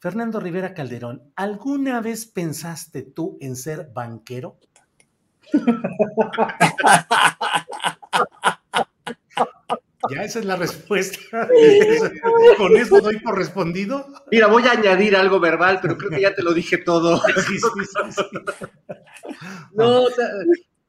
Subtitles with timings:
[0.00, 4.56] Fernando Rivera Calderón, ¿alguna vez pensaste tú en ser banquero?
[10.10, 11.46] Ya esa es la respuesta.
[12.56, 14.06] ¿Con eso doy por respondido?
[14.32, 17.20] Mira, voy a añadir algo verbal, pero creo que ya te lo dije todo.
[17.36, 18.22] Sí, sí, sí, sí.
[19.74, 20.28] No, o sea,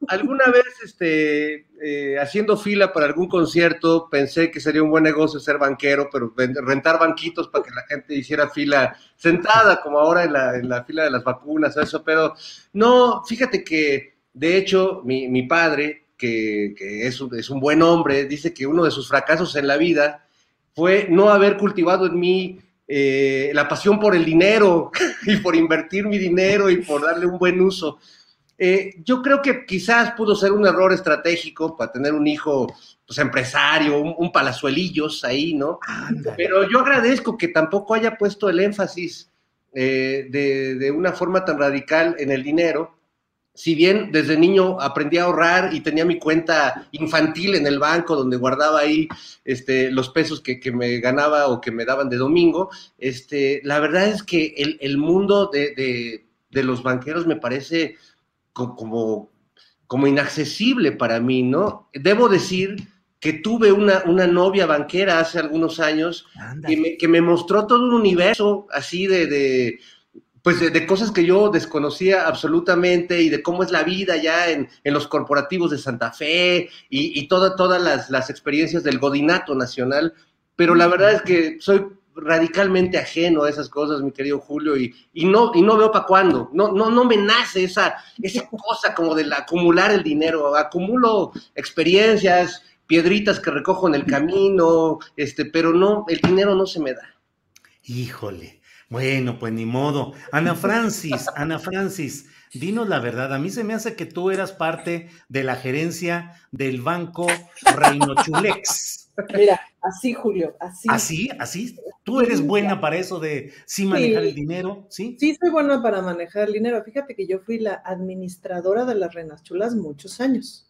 [0.08, 5.40] alguna vez este, eh, haciendo fila para algún concierto pensé que sería un buen negocio
[5.40, 10.32] ser banquero, pero rentar banquitos para que la gente hiciera fila sentada, como ahora en
[10.32, 12.34] la, en la fila de las vacunas, o eso, pero
[12.72, 17.82] no, fíjate que de hecho mi, mi padre, que, que es, un, es un buen
[17.82, 20.26] hombre, dice que uno de sus fracasos en la vida
[20.74, 24.90] fue no haber cultivado en mí eh, la pasión por el dinero
[25.26, 27.98] y por invertir mi dinero y por darle un buen uso.
[28.64, 32.72] Eh, yo creo que quizás pudo ser un error estratégico para tener un hijo
[33.04, 35.80] pues, empresario, un, un palazuelillos ahí, ¿no?
[36.36, 39.28] Pero yo agradezco que tampoco haya puesto el énfasis
[39.74, 42.96] eh, de, de una forma tan radical en el dinero.
[43.54, 48.14] Si bien desde niño aprendí a ahorrar y tenía mi cuenta infantil en el banco
[48.14, 49.08] donde guardaba ahí
[49.44, 53.80] este, los pesos que, que me ganaba o que me daban de domingo, este, la
[53.80, 57.96] verdad es que el, el mundo de, de- de los banqueros me parece
[58.52, 59.30] como,
[59.86, 61.88] como inaccesible para mí, ¿no?
[61.92, 62.76] Debo decir
[63.20, 66.26] que tuve una, una novia banquera hace algunos años
[66.66, 69.78] que me, que me mostró todo un universo así de, de,
[70.42, 74.50] pues de, de cosas que yo desconocía absolutamente y de cómo es la vida ya
[74.50, 78.98] en, en los corporativos de Santa Fe y, y toda- todas las, las experiencias del
[78.98, 80.14] godinato nacional.
[80.56, 84.94] Pero la verdad es que soy radicalmente ajeno a esas cosas, mi querido Julio, y,
[85.12, 86.50] y no, y no veo para cuándo.
[86.52, 90.54] No, no, no me nace esa, esa cosa como de la- acumular el dinero.
[90.56, 96.80] Acumulo experiencias, piedritas que recojo en el camino, este, pero no, el dinero no se
[96.80, 97.14] me da.
[97.84, 98.60] Híjole.
[98.88, 100.12] Bueno, pues ni modo.
[100.32, 103.32] Ana Francis, Ana Francis, dinos la verdad.
[103.32, 107.26] A mí se me hace que tú eras parte de la gerencia del banco
[107.74, 109.10] Reino Chulex.
[109.34, 110.88] Mira, así, Julio, así.
[110.90, 111.30] ¿Así?
[111.38, 111.76] ¿Así?
[112.04, 114.86] ¿Tú eres buena para eso de sí manejar el dinero?
[114.88, 115.16] ¿Sí?
[115.20, 116.82] Sí, soy buena para manejar el dinero.
[116.82, 120.68] Fíjate que yo fui la administradora de las Renas Chulas muchos años,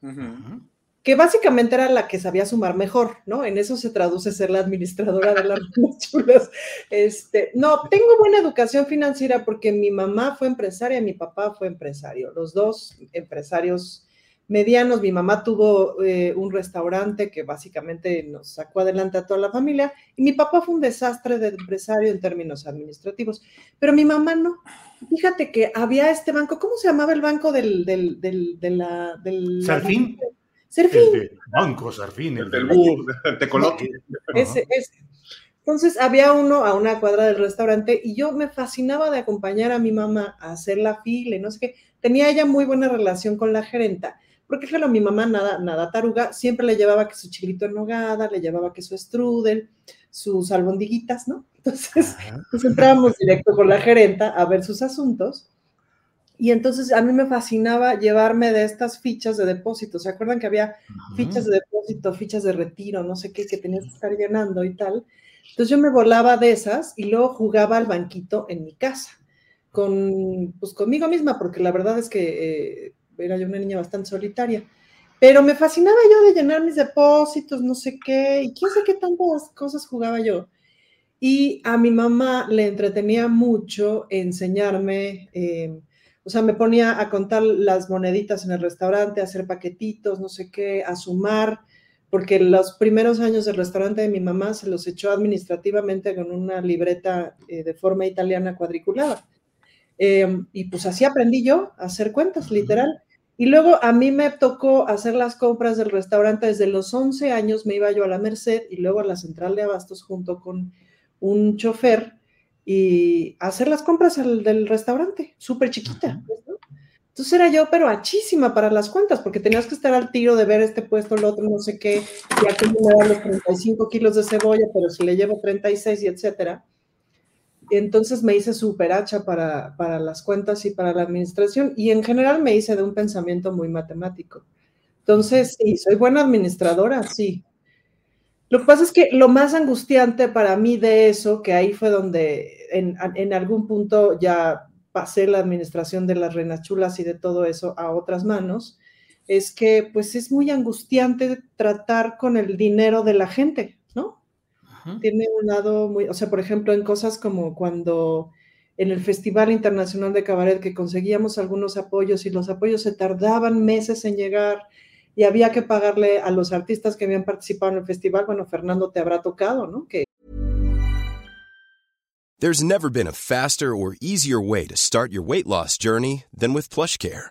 [1.02, 3.44] que básicamente era la que sabía sumar mejor, ¿no?
[3.44, 6.50] En eso se traduce ser la administradora de las Renas Chulas.
[6.90, 12.32] Este, no, tengo buena educación financiera porque mi mamá fue empresaria, mi papá fue empresario,
[12.32, 14.06] los dos empresarios
[14.52, 15.00] medianos.
[15.00, 19.92] Mi mamá tuvo eh, un restaurante que básicamente nos sacó adelante a toda la familia
[20.14, 23.42] y mi papá fue un desastre de empresario en términos administrativos,
[23.78, 24.58] pero mi mamá no.
[25.08, 29.16] Fíjate que había este banco, ¿cómo se llamaba el banco del, del, del, de la,
[29.16, 30.18] del ¿Serfín?
[30.69, 31.00] Serfín.
[31.14, 33.06] El de Banco Serfín, el Del de BUR,
[33.38, 33.90] te coloque.
[34.34, 34.92] Ese, ese.
[35.64, 39.78] Entonces había uno a una cuadra del restaurante y yo me fascinaba de acompañar a
[39.78, 41.75] mi mamá a hacer la fila y no sé qué.
[42.00, 44.19] Tenía ella muy buena relación con la gerenta,
[44.52, 48.28] porque claro, mi mamá nada, nada taruga, siempre le llevaba que su chilito en nogada,
[48.31, 49.70] le llevaba que su strudel,
[50.10, 51.46] sus albondiguitas, ¿no?
[51.56, 52.14] Entonces,
[52.50, 55.49] pues entrábamos directo con la gerenta a ver sus asuntos.
[56.37, 59.99] Y entonces a mí me fascinaba llevarme de estas fichas de depósito.
[59.99, 60.76] ¿Se acuerdan que había
[61.16, 64.75] fichas de depósito, fichas de retiro, no sé qué, que tenías que estar llenando y
[64.75, 65.06] tal?
[65.49, 69.12] Entonces yo me volaba de esas y luego jugaba al banquito en mi casa,
[69.70, 74.11] con, pues conmigo misma, porque la verdad es que eh, era yo una niña bastante
[74.11, 74.64] solitaria.
[75.20, 78.94] Pero me fascinaba yo de llenar mis depósitos, no sé qué, y quién sé qué
[78.94, 80.49] tantas cosas jugaba yo.
[81.20, 85.79] Y a mi mamá le entretenía mucho enseñarme, eh,
[86.25, 90.29] o sea, me ponía a contar las moneditas en el restaurante, a hacer paquetitos, no
[90.29, 91.61] sé qué, a sumar,
[92.11, 96.61] porque los primeros años del restaurante de mi mamá se los echó administrativamente con una
[96.61, 99.25] libreta eh, de forma italiana cuadriculada.
[100.04, 103.04] Eh, y pues así aprendí yo a hacer cuentas, literal.
[103.37, 107.66] Y luego a mí me tocó hacer las compras del restaurante desde los 11 años,
[107.66, 110.72] me iba yo a la Merced y luego a la central de abastos junto con
[111.20, 112.14] un chofer
[112.64, 116.20] y hacer las compras del restaurante, súper chiquita.
[117.10, 120.46] Entonces era yo, pero achísima para las cuentas, porque tenías que estar al tiro de
[120.46, 122.02] ver este puesto, el otro, no sé qué,
[122.43, 126.06] y aquí me dan los 35 kilos de cebolla, pero si le llevo 36 y
[126.08, 126.64] etcétera.
[127.70, 132.03] Entonces me hice súper hacha para, para las cuentas y para la administración, y en
[132.03, 134.44] general me hice de un pensamiento muy matemático.
[135.00, 137.44] Entonces, sí, soy buena administradora, sí.
[138.50, 141.88] Lo que pasa es que lo más angustiante para mí de eso, que ahí fue
[141.88, 147.14] donde en, en algún punto ya pasé la administración de las renas chulas y de
[147.14, 148.79] todo eso a otras manos,
[149.26, 153.79] es que pues es muy angustiante tratar con el dinero de la gente,
[155.00, 158.31] Tiene un lado muy, o sea, por ejemplo, en cosas como cuando
[158.76, 163.64] en el Festival Internacional de Cabaret que conseguíamos algunos apoyos y los apoyos se tardaban
[163.64, 164.62] meses en llegar
[165.14, 168.90] y había que pagarle a los artistas que habían participado en el festival, bueno, Fernando
[168.90, 169.87] te habrá tocado, ¿no?
[169.87, 170.05] Que
[172.40, 176.55] There's never been a faster or easier way to start your weight loss journey than
[176.55, 177.31] with PlushCare.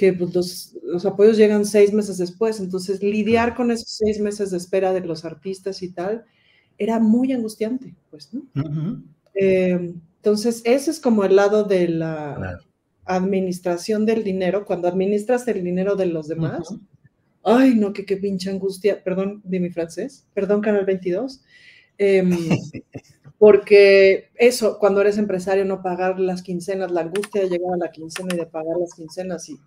[0.00, 4.50] Que pues, los, los, apoyos llegan seis meses después, entonces lidiar con esos seis meses
[4.50, 6.24] de espera de los artistas y tal
[6.78, 8.40] era muy angustiante, pues, ¿no?
[8.54, 9.02] Uh -huh.
[9.34, 12.64] eh, entonces, ese es como el lado de la claro.
[13.04, 16.70] administración del dinero, cuando administras el dinero de los demás.
[16.70, 16.80] Uh -huh
[17.42, 19.02] Ay, no, que qué pinche angustia.
[19.02, 20.26] Perdón de mi francés.
[20.34, 21.40] Perdón, Canal 22.
[21.98, 22.22] Eh,
[23.38, 27.90] porque eso, cuando eres empresario, no pagar las quincenas, la angustia de llegar a la
[27.90, 29.58] quincena y de pagar las quincenas y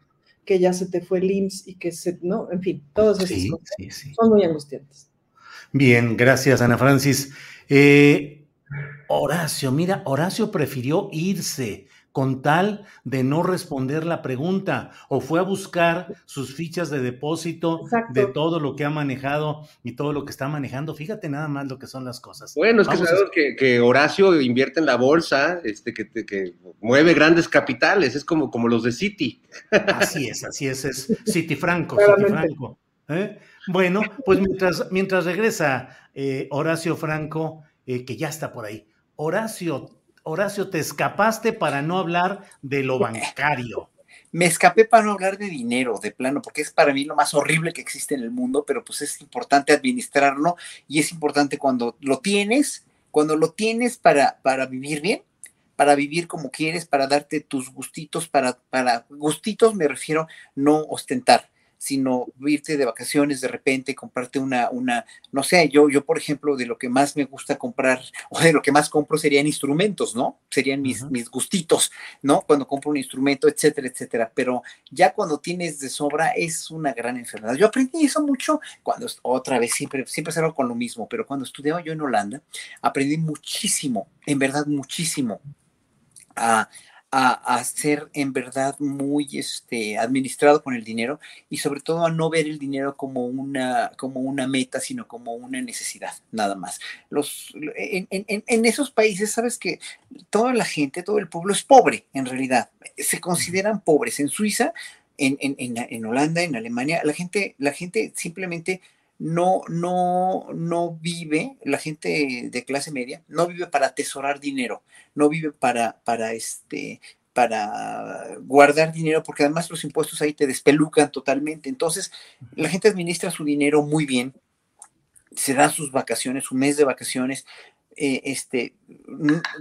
[0.45, 3.30] que ya se te fue el IMSS y que se, no, en fin, todas esas
[3.30, 4.13] Sí, cosas sí, sí.
[4.16, 5.10] son muy angustiantes.
[5.72, 7.34] Bien, gracias, Ana Francis.
[7.69, 8.45] Eh,
[9.07, 15.44] Horacio, mira, Horacio prefirió irse con tal de no responder la pregunta o fue a
[15.44, 18.13] buscar sus fichas de depósito Exacto.
[18.13, 20.95] de todo lo que ha manejado y todo lo que está manejando.
[20.95, 22.54] Fíjate nada más lo que son las cosas.
[22.56, 26.54] Bueno, es que a- sabemos que, que Horacio invierte en la bolsa, este, que, que
[26.80, 29.42] mueve grandes capitales, es como, como los de Citi.
[29.71, 31.98] Así es, así es, es City Franco.
[31.98, 32.77] City Franco.
[33.10, 33.39] ¿eh?
[33.67, 38.88] Bueno, pues mientras, mientras regresa eh, Horacio Franco, eh, que ya está por ahí.
[39.15, 39.89] Horacio,
[40.25, 43.89] Horacio, te escapaste para no hablar de lo bancario.
[44.32, 47.34] Me escapé para no hablar de dinero, de plano, porque es para mí lo más
[47.34, 50.56] horrible que existe en el mundo, pero pues es importante administrarlo
[50.88, 55.24] y es importante cuando lo tienes, cuando lo tienes para, para vivir bien,
[55.75, 61.50] para vivir como quieres, para darte tus gustitos, para, para gustitos me refiero no ostentar,
[61.84, 66.56] sino irte de vacaciones de repente, comprarte una, una, no sé, yo, yo por ejemplo,
[66.56, 70.16] de lo que más me gusta comprar, o de lo que más compro serían instrumentos,
[70.16, 70.40] ¿no?
[70.50, 72.40] Serían mis, mis gustitos, ¿no?
[72.44, 74.32] Cuando compro un instrumento, etcétera, etcétera.
[74.34, 77.56] Pero ya cuando tienes de sobra es una gran enfermedad.
[77.56, 81.44] Yo aprendí eso mucho cuando, otra vez, siempre, siempre salgo con lo mismo, pero cuando
[81.44, 82.42] estudiaba yo en Holanda,
[82.82, 85.42] aprendí muchísimo, en verdad muchísimo,
[86.34, 86.70] a,
[87.15, 92.10] a, a ser en verdad muy este, administrado con el dinero y sobre todo a
[92.10, 96.79] no ver el dinero como una, como una meta, sino como una necesidad, nada más.
[97.12, 99.79] Los, en, en- esos países, sabes que
[100.32, 102.72] toda la gente, todo el pueblo es pobre, en realidad.
[102.98, 104.20] Se consideran pobres.
[104.20, 104.74] En Suiza,
[105.20, 108.82] en- en Holanda, en Alemania, la gente, la gente simplemente
[109.20, 114.84] no, no, no vive, la gente de clase media, no vive para atesorar dinero,
[115.15, 117.00] no vive para, para este,
[117.34, 121.70] para guardar dinero, porque además los impuestos ahí te despelucan totalmente.
[121.70, 122.12] Entonces,
[122.55, 124.34] la gente administra su dinero muy bien,
[125.36, 127.46] se da sus vacaciones, su mes de vacaciones,
[127.95, 128.75] eh, este,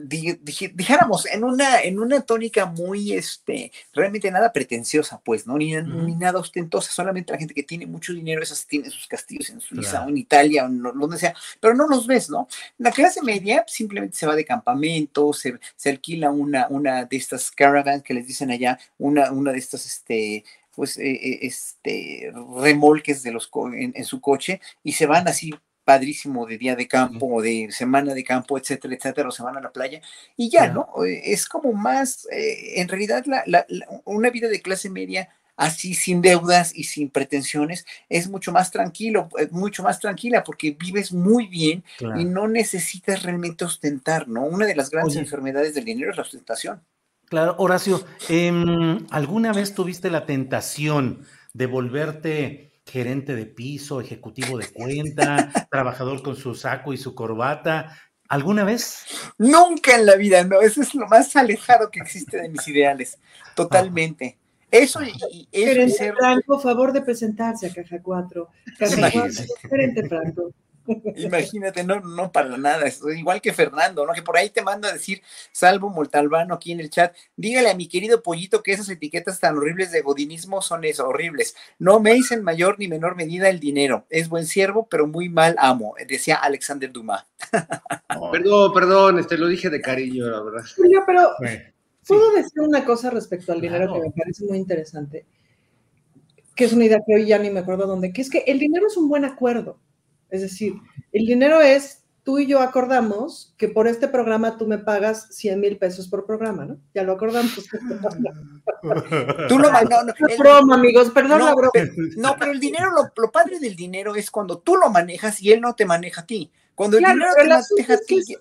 [0.02, 5.56] dijéramos, en una, en una tónica muy, este, realmente nada pretenciosa, pues, ¿no?
[5.56, 9.60] Ni, nada ostentosa, solamente la gente que tiene mucho dinero, esas tiene sus castillos en
[9.60, 12.48] Suiza o en Italia o donde sea, pero no los ves, ¿no?
[12.78, 17.50] La clase media simplemente se va de campamento, se, se alquila una, una de estas
[17.50, 23.22] caravans que les dicen allá, una, una de estas, este, pues, eh, eh, este, remolques
[23.22, 25.52] de los en, su coche y se van así
[25.84, 29.56] padrísimo de día de campo o de semana de campo, etcétera, etcétera, o se van
[29.56, 30.00] a la playa
[30.36, 30.88] y ya, ¿no?
[31.04, 33.66] Eh, es como más, eh, en realidad, la,
[34.04, 39.28] una vida de clase media así sin deudas y sin pretensiones es mucho más tranquilo,
[39.38, 41.84] eh, mucho más tranquila porque vives muy bien
[42.16, 44.44] y no necesitas realmente ostentar, ¿no?
[44.44, 46.82] Una de las grandes enfermedades del dinero es la ostentación.
[47.26, 51.24] Claro, Horacio, em, ¿alguna vez tuviste la tentación
[51.54, 57.96] de volverte gerente de piso, ejecutivo de cuenta, trabajador con su saco y su corbata.
[58.28, 59.04] ¿Alguna vez?
[59.38, 60.60] Nunca en la vida, no.
[60.60, 63.18] Eso es lo más alejado que existe de mis ideales.
[63.54, 64.38] Totalmente.
[64.70, 66.14] Eso y, eso ser...
[66.46, 68.48] por favor de presentarse a Caja 4.
[68.78, 70.50] Caja 4, gerente Franco.
[71.16, 74.12] Imagínate, no, no para nada, es igual que Fernando, ¿no?
[74.12, 75.22] Que por ahí te manda a decir,
[75.52, 79.56] Salvo Moltalbano aquí en el chat, dígale a mi querido pollito que esas etiquetas tan
[79.56, 81.54] horribles de godinismo son eso, horribles.
[81.78, 84.06] No me en mayor ni menor medida el dinero.
[84.10, 87.26] Es buen siervo, pero muy mal amo, decía Alexander Dumas.
[88.32, 90.62] perdón, perdón, este lo dije de cariño, la verdad.
[91.06, 91.30] pero
[92.06, 95.26] puedo decir una cosa respecto al dinero que me parece muy interesante,
[96.54, 98.58] que es una idea que hoy ya ni me acuerdo dónde, que es que el
[98.58, 99.78] dinero es un buen acuerdo.
[100.32, 100.74] Es decir,
[101.12, 105.60] el dinero es, tú y yo acordamos que por este programa tú me pagas 100
[105.60, 106.78] mil pesos por programa, ¿no?
[106.94, 107.52] Ya lo acordamos.
[109.48, 111.70] tú lo no, no, el, broma, amigos, perdón la broma.
[112.16, 115.60] no, pero el dinero, lo, padre del dinero es cuando tú lo manejas y él
[115.60, 116.50] no te maneja a ti.
[116.74, 118.20] Cuando el dinero te maneja a ti.
[118.20, 118.38] Es,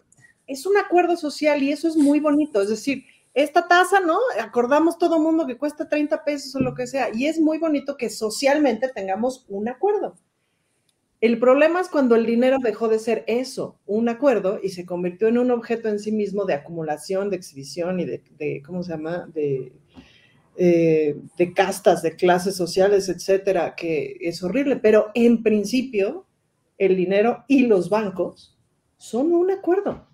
[0.48, 2.62] es un acuerdo social y eso es muy bonito.
[2.62, 4.17] Es decir, esta tasa, ¿no?
[4.39, 7.10] Acordamos todo mundo que cuesta 30 pesos o lo que sea.
[7.13, 10.15] Y es muy bonito que socialmente tengamos un acuerdo.
[11.22, 15.28] El problema es cuando el dinero dejó de ser eso, un acuerdo, y se convirtió
[15.28, 19.30] en un objeto en sí mismo de acumulación, de exhibición y de, ¿cómo se llama?
[19.32, 19.72] De,
[20.58, 24.78] eh, de castas, de clases sociales, etcétera, que es horrible.
[24.78, 26.25] Pero en principio,
[26.80, 28.58] el dinero y los bancos
[28.98, 30.08] son un acuerdo.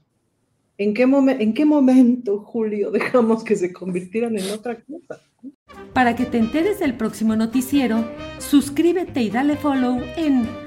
[0.77, 5.21] ¿En qué, ¿En qué momento, Julio, dejamos que se convirtieran en otra cosa?
[5.93, 8.05] Para que te enteres del próximo noticiero,
[8.39, 10.66] suscríbete y dale follow en